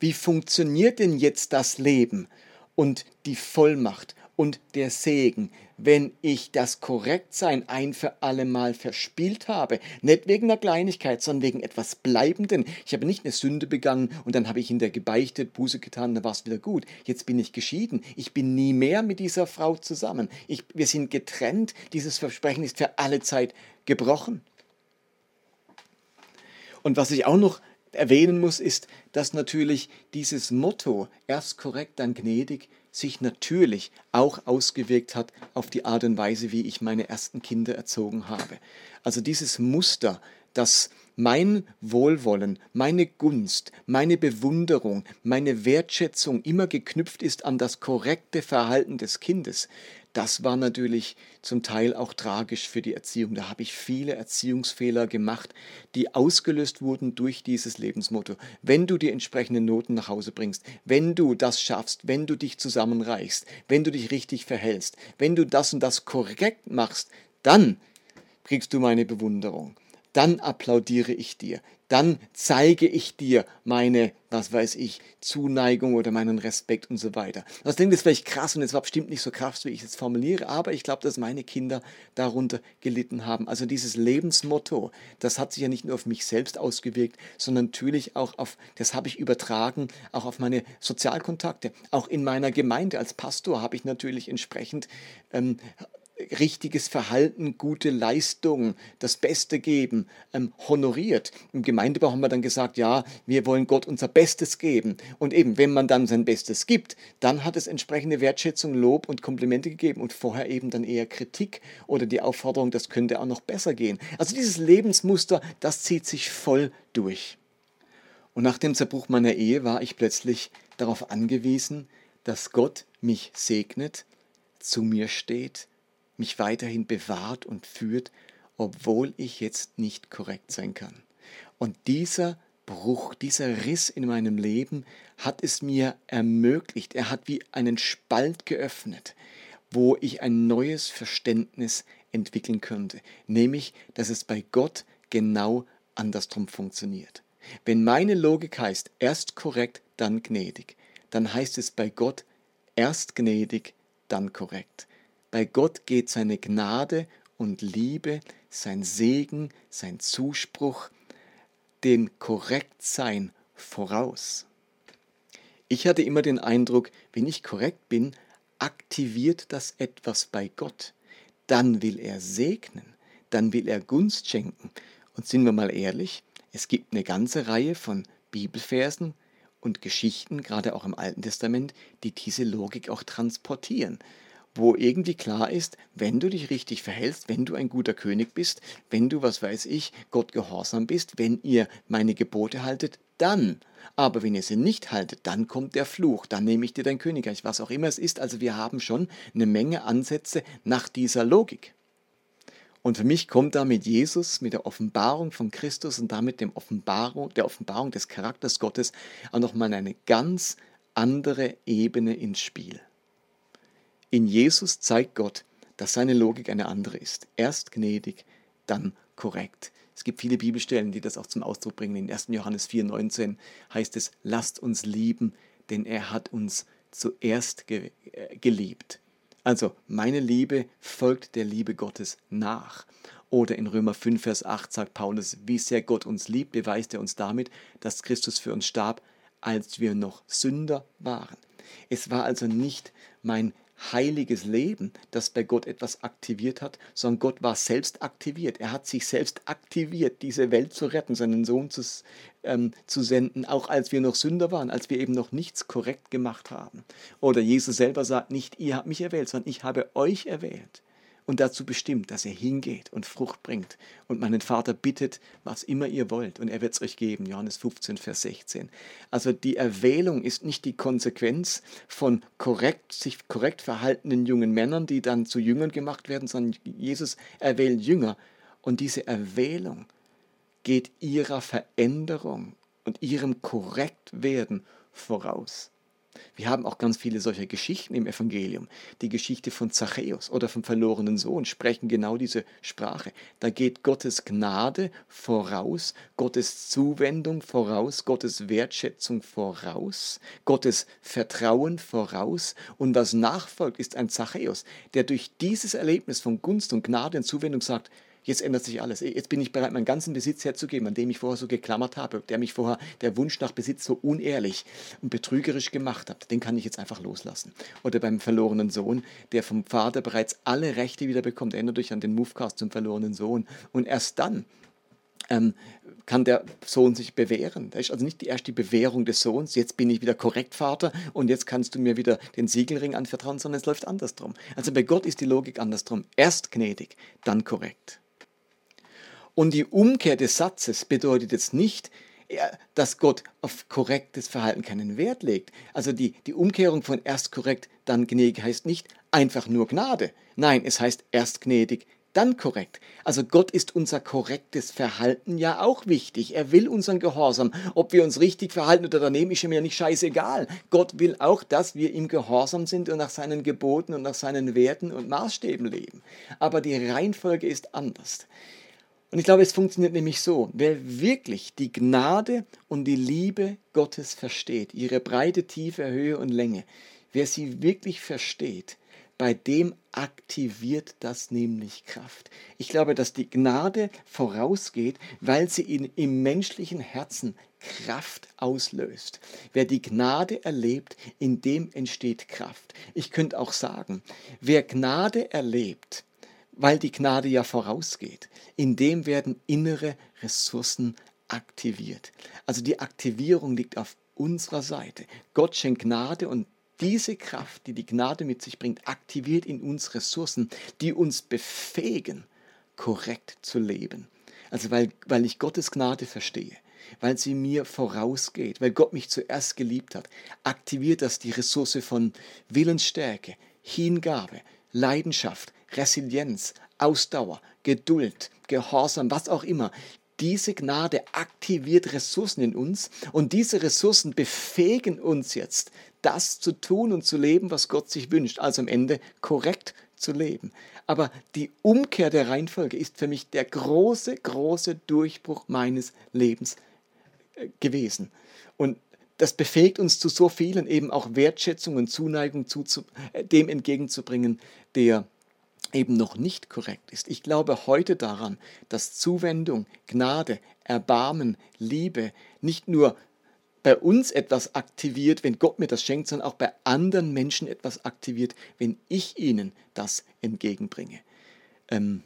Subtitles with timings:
[0.00, 2.26] Wie funktioniert denn jetzt das Leben
[2.74, 9.80] und die Vollmacht und der Segen, wenn ich das Korrektsein ein für allemal verspielt habe.
[10.00, 12.64] Nicht wegen einer Kleinigkeit, sondern wegen etwas Bleibenden.
[12.86, 16.14] Ich habe nicht eine Sünde begangen und dann habe ich in der gebeichtet, Buße getan,
[16.14, 16.86] dann war es wieder gut.
[17.04, 18.02] Jetzt bin ich geschieden.
[18.16, 20.28] Ich bin nie mehr mit dieser Frau zusammen.
[20.46, 21.74] Ich, wir sind getrennt.
[21.92, 24.40] Dieses Versprechen ist für alle Zeit gebrochen.
[26.82, 27.60] Und was ich auch noch
[27.92, 35.16] erwähnen muss, ist, dass natürlich dieses Motto, erst korrekt, dann gnädig, sich natürlich auch ausgewirkt
[35.16, 38.58] hat auf die Art und Weise, wie ich meine ersten Kinder erzogen habe.
[39.02, 40.20] Also dieses Muster,
[40.54, 48.42] dass mein Wohlwollen, meine Gunst, meine Bewunderung, meine Wertschätzung immer geknüpft ist an das korrekte
[48.42, 49.68] Verhalten des Kindes,
[50.12, 53.34] das war natürlich zum Teil auch tragisch für die Erziehung.
[53.34, 55.54] Da habe ich viele Erziehungsfehler gemacht,
[55.94, 58.36] die ausgelöst wurden durch dieses Lebensmotto.
[58.62, 62.58] Wenn du die entsprechenden Noten nach Hause bringst, wenn du das schaffst, wenn du dich
[62.58, 67.10] zusammenreichst, wenn du dich richtig verhältst, wenn du das und das korrekt machst,
[67.42, 67.78] dann
[68.44, 69.76] kriegst du meine Bewunderung
[70.12, 71.60] dann applaudiere ich dir,
[71.92, 77.44] dann zeige ich dir meine, was weiß ich, Zuneigung oder meinen Respekt und so weiter.
[77.64, 79.94] Das klingt jetzt vielleicht krass und es war bestimmt nicht so krass, wie ich es
[79.94, 81.82] formuliere, aber ich glaube, dass meine Kinder
[82.14, 83.46] darunter gelitten haben.
[83.46, 88.16] Also dieses Lebensmotto, das hat sich ja nicht nur auf mich selbst ausgewirkt, sondern natürlich
[88.16, 91.72] auch auf, das habe ich übertragen, auch auf meine Sozialkontakte.
[91.90, 94.88] Auch in meiner Gemeinde als Pastor habe ich natürlich entsprechend
[95.30, 95.58] ähm,
[96.38, 101.32] richtiges Verhalten, gute Leistung, das Beste geben, ähm, honoriert.
[101.52, 104.96] Im Gemeindebau haben wir dann gesagt, ja, wir wollen Gott unser Bestes geben.
[105.18, 109.22] Und eben, wenn man dann sein Bestes gibt, dann hat es entsprechende Wertschätzung, Lob und
[109.22, 113.40] Komplimente gegeben und vorher eben dann eher Kritik oder die Aufforderung, das könnte auch noch
[113.40, 113.98] besser gehen.
[114.18, 117.38] Also dieses Lebensmuster, das zieht sich voll durch.
[118.34, 121.88] Und nach dem Zerbruch meiner Ehe war ich plötzlich darauf angewiesen,
[122.24, 124.04] dass Gott mich segnet,
[124.58, 125.66] zu mir steht,
[126.22, 128.12] mich weiterhin bewahrt und führt,
[128.56, 131.02] obwohl ich jetzt nicht korrekt sein kann.
[131.58, 134.84] Und dieser Bruch, dieser Riss in meinem Leben
[135.18, 136.94] hat es mir ermöglicht.
[136.94, 139.16] Er hat wie einen Spalt geöffnet,
[139.72, 147.24] wo ich ein neues Verständnis entwickeln könnte, nämlich, dass es bei Gott genau andersrum funktioniert.
[147.64, 150.76] Wenn meine Logik heißt, erst korrekt, dann gnädig,
[151.10, 152.24] dann heißt es bei Gott
[152.76, 153.74] erst gnädig,
[154.06, 154.86] dann korrekt.
[155.32, 157.06] Bei Gott geht seine Gnade
[157.38, 158.20] und Liebe,
[158.50, 160.90] sein Segen, sein Zuspruch,
[161.84, 164.44] dem Korrektsein voraus.
[165.68, 168.14] Ich hatte immer den Eindruck, wenn ich korrekt bin,
[168.58, 170.92] aktiviert das etwas bei Gott.
[171.46, 172.94] Dann will er segnen,
[173.30, 174.70] dann will er Gunst schenken.
[175.16, 179.14] Und sind wir mal ehrlich, es gibt eine ganze Reihe von Bibelversen
[179.60, 181.72] und Geschichten, gerade auch im Alten Testament,
[182.04, 183.98] die diese Logik auch transportieren
[184.54, 188.60] wo irgendwie klar ist, wenn du dich richtig verhältst, wenn du ein guter König bist,
[188.90, 193.60] wenn du, was weiß ich, Gott gehorsam bist, wenn ihr meine Gebote haltet, dann.
[193.96, 196.98] Aber wenn ihr sie nicht haltet, dann kommt der Fluch, dann nehme ich dir dein
[196.98, 198.20] Königreich, was auch immer es ist.
[198.20, 201.74] Also wir haben schon eine Menge Ansätze nach dieser Logik.
[202.82, 206.50] Und für mich kommt da mit Jesus, mit der Offenbarung von Christus und damit dem
[206.54, 208.92] Offenbarung, der Offenbarung des Charakters Gottes
[209.30, 210.56] auch nochmal eine ganz
[210.94, 212.80] andere Ebene ins Spiel.
[214.12, 215.46] In Jesus zeigt Gott,
[215.78, 217.28] dass seine Logik eine andere ist.
[217.36, 218.26] Erst gnädig,
[218.66, 219.72] dann korrekt.
[219.96, 221.96] Es gibt viele Bibelstellen, die das auch zum Ausdruck bringen.
[221.96, 222.26] In 1.
[222.28, 223.36] Johannes 4,19
[223.72, 225.32] heißt es, lasst uns lieben,
[225.70, 229.00] denn er hat uns zuerst ge äh, geliebt.
[229.44, 232.84] Also meine Liebe folgt der Liebe Gottes nach.
[233.30, 237.00] Oder in Römer 5, Vers 8 sagt Paulus, wie sehr Gott uns liebt, beweist er
[237.00, 237.50] uns damit,
[237.80, 239.00] dass Christus für uns starb,
[239.40, 241.38] als wir noch Sünder waren.
[241.88, 242.92] Es war also nicht
[243.22, 243.54] mein
[243.90, 248.60] heiliges Leben, das bei Gott etwas aktiviert hat, sondern Gott war selbst aktiviert.
[248.60, 251.82] Er hat sich selbst aktiviert, diese Welt zu retten, seinen Sohn zu,
[252.44, 256.10] ähm, zu senden, auch als wir noch Sünder waren, als wir eben noch nichts korrekt
[256.10, 256.84] gemacht haben.
[257.20, 260.82] Oder Jesus selber sagt nicht, ihr habt mich erwählt, sondern ich habe euch erwählt.
[261.26, 265.86] Und dazu bestimmt, dass er hingeht und Frucht bringt und meinen Vater bittet, was immer
[265.86, 267.26] ihr wollt und er wird es euch geben.
[267.26, 268.70] Johannes 15, Vers 16.
[269.10, 275.02] Also die Erwählung ist nicht die Konsequenz von korrekt, sich korrekt verhaltenen jungen Männern, die
[275.02, 278.16] dann zu Jüngern gemacht werden, sondern Jesus erwählt Jünger
[278.60, 279.86] und diese Erwählung
[280.62, 285.70] geht ihrer Veränderung und ihrem Korrektwerden voraus.
[286.36, 288.68] Wir haben auch ganz viele solcher Geschichten im Evangelium.
[289.00, 293.12] Die Geschichte von Zachäus oder vom verlorenen Sohn sprechen genau diese Sprache.
[293.40, 302.54] Da geht Gottes Gnade voraus, Gottes Zuwendung voraus, Gottes Wertschätzung voraus, Gottes Vertrauen voraus.
[302.76, 304.64] Und was nachfolgt, ist ein Zachäus,
[304.94, 307.90] der durch dieses Erlebnis von Gunst und Gnade und Zuwendung sagt,
[308.24, 309.00] Jetzt ändert sich alles.
[309.00, 312.22] Jetzt bin ich bereit, meinen ganzen Besitz herzugeben, an dem ich vorher so geklammert habe,
[312.28, 314.64] der mich vorher der Wunsch nach Besitz so unehrlich
[315.00, 316.30] und betrügerisch gemacht hat.
[316.30, 317.52] Den kann ich jetzt einfach loslassen.
[317.82, 319.02] Oder beim verlorenen Sohn,
[319.32, 321.54] der vom Vater bereits alle Rechte wieder bekommt.
[321.54, 323.46] Erinnert euch an den Movecast zum verlorenen Sohn.
[323.72, 324.44] Und erst dann
[325.30, 325.54] ähm,
[326.06, 327.70] kann der Sohn sich bewähren.
[327.70, 330.92] Das ist also nicht erst die Bewährung des Sohns, jetzt bin ich wieder korrekt Vater
[331.12, 334.34] und jetzt kannst du mir wieder den Siegelring anvertrauen, sondern es läuft andersrum.
[334.56, 336.04] Also bei Gott ist die Logik andersrum.
[336.16, 338.01] Erst gnädig, dann korrekt.
[339.34, 341.90] Und die Umkehr des Satzes bedeutet jetzt nicht,
[342.74, 345.52] dass Gott auf korrektes Verhalten keinen Wert legt.
[345.74, 350.12] Also die, die Umkehrung von erst korrekt, dann gnädig heißt nicht einfach nur Gnade.
[350.36, 352.80] Nein, es heißt erst gnädig, dann korrekt.
[353.04, 356.34] Also Gott ist unser korrektes Verhalten ja auch wichtig.
[356.34, 357.52] Er will unseren Gehorsam.
[357.74, 360.46] Ob wir uns richtig verhalten oder daneben, ist ihm ja nicht scheißegal.
[360.70, 364.54] Gott will auch, dass wir ihm gehorsam sind und nach seinen Geboten und nach seinen
[364.54, 366.02] Werten und Maßstäben leben.
[366.38, 368.26] Aber die Reihenfolge ist anders.
[369.12, 374.14] Und ich glaube, es funktioniert nämlich so, wer wirklich die Gnade und die Liebe Gottes
[374.14, 376.64] versteht, ihre breite, tiefe Höhe und Länge,
[377.12, 378.78] wer sie wirklich versteht,
[379.18, 382.30] bei dem aktiviert das nämlich Kraft.
[382.56, 389.20] Ich glaube, dass die Gnade vorausgeht, weil sie in, im menschlichen Herzen Kraft auslöst.
[389.52, 392.72] Wer die Gnade erlebt, in dem entsteht Kraft.
[392.94, 394.02] Ich könnte auch sagen,
[394.40, 396.04] wer Gnade erlebt,
[396.52, 398.28] weil die Gnade ja vorausgeht.
[398.56, 400.96] In dem werden innere Ressourcen
[401.28, 402.12] aktiviert.
[402.46, 405.04] Also die Aktivierung liegt auf unserer Seite.
[405.34, 406.46] Gott schenkt Gnade und
[406.80, 412.24] diese Kraft, die die Gnade mit sich bringt, aktiviert in uns Ressourcen, die uns befähigen,
[412.76, 414.08] korrekt zu leben.
[414.50, 416.56] Also weil, weil ich Gottes Gnade verstehe,
[417.00, 420.08] weil sie mir vorausgeht, weil Gott mich zuerst geliebt hat,
[420.42, 422.12] aktiviert das die Ressource von
[422.48, 424.40] Willensstärke, Hingabe,
[424.72, 429.70] Leidenschaft, Resilienz, Ausdauer, Geduld, Gehorsam, was auch immer.
[430.20, 436.92] Diese Gnade aktiviert Ressourcen in uns und diese Ressourcen befähigen uns jetzt, das zu tun
[436.92, 440.52] und zu leben, was Gott sich wünscht, also am Ende korrekt zu leben.
[440.86, 446.56] Aber die Umkehr der Reihenfolge ist für mich der große, große Durchbruch meines Lebens
[447.34, 448.10] äh, gewesen.
[448.56, 448.78] Und
[449.18, 453.48] das befähigt uns zu so vielen, eben auch Wertschätzung und Zuneigung zu, zu, äh, dem
[453.48, 454.40] entgegenzubringen,
[454.74, 455.06] der
[455.72, 457.08] eben noch nicht korrekt ist.
[457.08, 462.96] Ich glaube heute daran, dass Zuwendung, Gnade, Erbarmen, Liebe nicht nur
[463.62, 467.84] bei uns etwas aktiviert, wenn Gott mir das schenkt, sondern auch bei anderen Menschen etwas
[467.84, 471.00] aktiviert, wenn ich ihnen das entgegenbringe.
[471.68, 472.02] Ähm,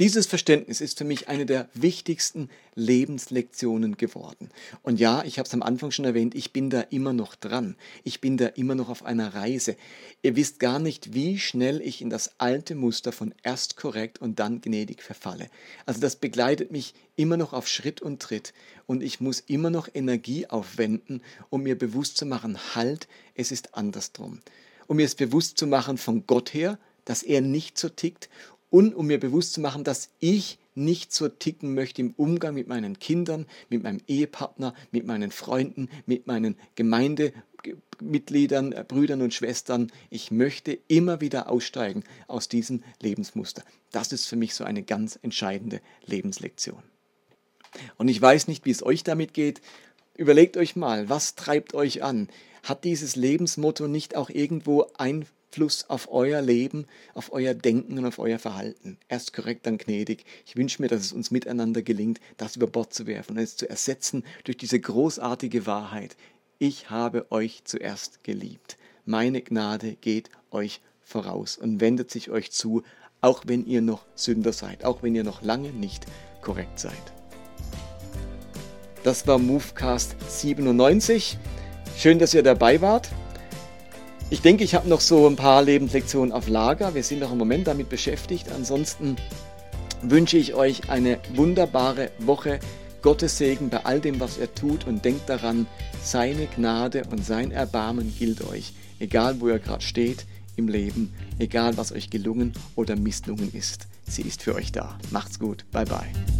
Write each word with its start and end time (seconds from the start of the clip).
dieses 0.00 0.26
Verständnis 0.26 0.80
ist 0.80 0.96
für 0.96 1.04
mich 1.04 1.28
eine 1.28 1.44
der 1.44 1.68
wichtigsten 1.74 2.48
Lebenslektionen 2.74 3.98
geworden. 3.98 4.48
Und 4.82 4.98
ja, 4.98 5.22
ich 5.24 5.38
habe 5.38 5.46
es 5.46 5.52
am 5.52 5.62
Anfang 5.62 5.90
schon 5.90 6.06
erwähnt, 6.06 6.34
ich 6.34 6.54
bin 6.54 6.70
da 6.70 6.80
immer 6.80 7.12
noch 7.12 7.34
dran. 7.34 7.76
Ich 8.02 8.22
bin 8.22 8.38
da 8.38 8.46
immer 8.46 8.74
noch 8.74 8.88
auf 8.88 9.04
einer 9.04 9.34
Reise. 9.34 9.76
Ihr 10.22 10.36
wisst 10.36 10.58
gar 10.58 10.78
nicht, 10.78 11.12
wie 11.12 11.38
schnell 11.38 11.82
ich 11.82 12.00
in 12.00 12.08
das 12.08 12.32
alte 12.38 12.74
Muster 12.74 13.12
von 13.12 13.34
erst 13.42 13.76
korrekt 13.76 14.22
und 14.22 14.38
dann 14.38 14.62
gnädig 14.62 15.02
verfalle. 15.02 15.50
Also 15.84 16.00
das 16.00 16.16
begleitet 16.16 16.72
mich 16.72 16.94
immer 17.16 17.36
noch 17.36 17.52
auf 17.52 17.68
Schritt 17.68 18.00
und 18.00 18.22
Tritt 18.22 18.54
und 18.86 19.02
ich 19.02 19.20
muss 19.20 19.40
immer 19.40 19.68
noch 19.68 19.86
Energie 19.92 20.46
aufwenden, 20.46 21.20
um 21.50 21.62
mir 21.62 21.76
bewusst 21.76 22.16
zu 22.16 22.24
machen, 22.24 22.58
halt, 22.74 23.06
es 23.34 23.52
ist 23.52 23.74
andersrum. 23.74 24.40
Um 24.86 24.96
mir 24.96 25.04
es 25.04 25.14
bewusst 25.14 25.58
zu 25.58 25.66
machen 25.66 25.98
von 25.98 26.26
Gott 26.26 26.54
her, 26.54 26.78
dass 27.04 27.22
er 27.22 27.40
nicht 27.42 27.76
so 27.76 27.88
tickt 27.88 28.30
und 28.70 28.94
um 28.94 29.06
mir 29.06 29.20
bewusst 29.20 29.52
zu 29.52 29.60
machen, 29.60 29.84
dass 29.84 30.10
ich 30.20 30.58
nicht 30.74 31.12
so 31.12 31.28
ticken 31.28 31.74
möchte 31.74 32.00
im 32.00 32.14
Umgang 32.16 32.54
mit 32.54 32.68
meinen 32.68 32.98
Kindern, 32.98 33.46
mit 33.68 33.82
meinem 33.82 34.00
Ehepartner, 34.06 34.74
mit 34.92 35.04
meinen 35.04 35.30
Freunden, 35.32 35.88
mit 36.06 36.26
meinen 36.26 36.56
Gemeindemitgliedern, 36.76 38.72
äh, 38.72 38.84
Brüdern 38.86 39.20
und 39.22 39.34
Schwestern. 39.34 39.92
Ich 40.08 40.30
möchte 40.30 40.78
immer 40.88 41.20
wieder 41.20 41.50
aussteigen 41.50 42.04
aus 42.28 42.48
diesem 42.48 42.82
Lebensmuster. 43.00 43.62
Das 43.90 44.12
ist 44.12 44.26
für 44.26 44.36
mich 44.36 44.54
so 44.54 44.64
eine 44.64 44.82
ganz 44.82 45.18
entscheidende 45.20 45.80
Lebenslektion. 46.06 46.82
Und 47.98 48.08
ich 48.08 48.20
weiß 48.20 48.48
nicht, 48.48 48.64
wie 48.64 48.70
es 48.70 48.82
euch 48.84 49.04
damit 49.04 49.34
geht. 49.34 49.60
Überlegt 50.16 50.56
euch 50.56 50.76
mal, 50.76 51.08
was 51.08 51.34
treibt 51.34 51.74
euch 51.74 52.02
an? 52.02 52.28
Hat 52.62 52.84
dieses 52.84 53.16
Lebensmotto 53.16 53.88
nicht 53.88 54.16
auch 54.16 54.28
irgendwo 54.30 54.86
ein 54.98 55.26
Einfluss 55.50 55.90
auf 55.90 56.12
euer 56.12 56.40
Leben, 56.40 56.86
auf 57.12 57.32
euer 57.32 57.54
Denken 57.54 57.98
und 57.98 58.06
auf 58.06 58.20
euer 58.20 58.38
Verhalten. 58.38 58.98
Erst 59.08 59.32
korrekt, 59.32 59.66
dann 59.66 59.78
gnädig. 59.78 60.24
Ich 60.46 60.54
wünsche 60.54 60.80
mir, 60.80 60.88
dass 60.88 61.00
es 61.00 61.12
uns 61.12 61.32
miteinander 61.32 61.82
gelingt, 61.82 62.20
das 62.36 62.54
über 62.54 62.68
Bord 62.68 62.94
zu 62.94 63.08
werfen 63.08 63.36
und 63.36 63.42
es 63.42 63.56
zu 63.56 63.68
ersetzen 63.68 64.24
durch 64.44 64.56
diese 64.56 64.78
großartige 64.78 65.66
Wahrheit. 65.66 66.16
Ich 66.60 66.90
habe 66.90 67.26
euch 67.32 67.62
zuerst 67.64 68.22
geliebt. 68.22 68.76
Meine 69.04 69.42
Gnade 69.42 69.96
geht 70.00 70.30
euch 70.52 70.80
voraus 71.02 71.56
und 71.56 71.80
wendet 71.80 72.12
sich 72.12 72.30
euch 72.30 72.52
zu, 72.52 72.84
auch 73.20 73.42
wenn 73.46 73.66
ihr 73.66 73.80
noch 73.80 74.06
Sünder 74.14 74.52
seid, 74.52 74.84
auch 74.84 75.02
wenn 75.02 75.16
ihr 75.16 75.24
noch 75.24 75.42
lange 75.42 75.70
nicht 75.70 76.06
korrekt 76.42 76.78
seid. 76.78 76.92
Das 79.02 79.26
war 79.26 79.38
Movecast 79.38 80.14
97. 80.28 81.38
Schön, 81.96 82.20
dass 82.20 82.34
ihr 82.34 82.44
dabei 82.44 82.80
wart. 82.80 83.10
Ich 84.32 84.42
denke, 84.42 84.62
ich 84.62 84.76
habe 84.76 84.88
noch 84.88 85.00
so 85.00 85.26
ein 85.26 85.34
paar 85.34 85.60
Lebenslektionen 85.60 86.30
auf 86.30 86.46
Lager. 86.46 86.94
Wir 86.94 87.02
sind 87.02 87.18
noch 87.18 87.32
im 87.32 87.38
Moment 87.38 87.66
damit 87.66 87.88
beschäftigt. 87.88 88.46
Ansonsten 88.54 89.16
wünsche 90.02 90.36
ich 90.38 90.54
euch 90.54 90.88
eine 90.88 91.18
wunderbare 91.34 92.12
Woche. 92.20 92.60
Gottes 93.02 93.38
Segen 93.38 93.70
bei 93.70 93.84
all 93.84 93.98
dem, 93.98 94.20
was 94.20 94.38
er 94.38 94.54
tut 94.54 94.86
und 94.86 95.04
denkt 95.04 95.28
daran, 95.28 95.66
seine 96.02 96.46
Gnade 96.46 97.02
und 97.10 97.24
sein 97.24 97.50
Erbarmen 97.50 98.14
gilt 98.18 98.46
euch, 98.46 98.72
egal 99.00 99.40
wo 99.40 99.48
ihr 99.48 99.58
gerade 99.58 99.82
steht 99.82 100.26
im 100.54 100.68
Leben, 100.68 101.12
egal 101.38 101.76
was 101.76 101.92
euch 101.92 102.10
gelungen 102.10 102.52
oder 102.76 102.94
misslungen 102.96 103.52
ist. 103.54 103.88
Sie 104.06 104.22
ist 104.22 104.42
für 104.42 104.54
euch 104.54 104.70
da. 104.70 104.98
Macht's 105.10 105.38
gut. 105.38 105.64
Bye 105.72 105.86
bye. 105.86 106.39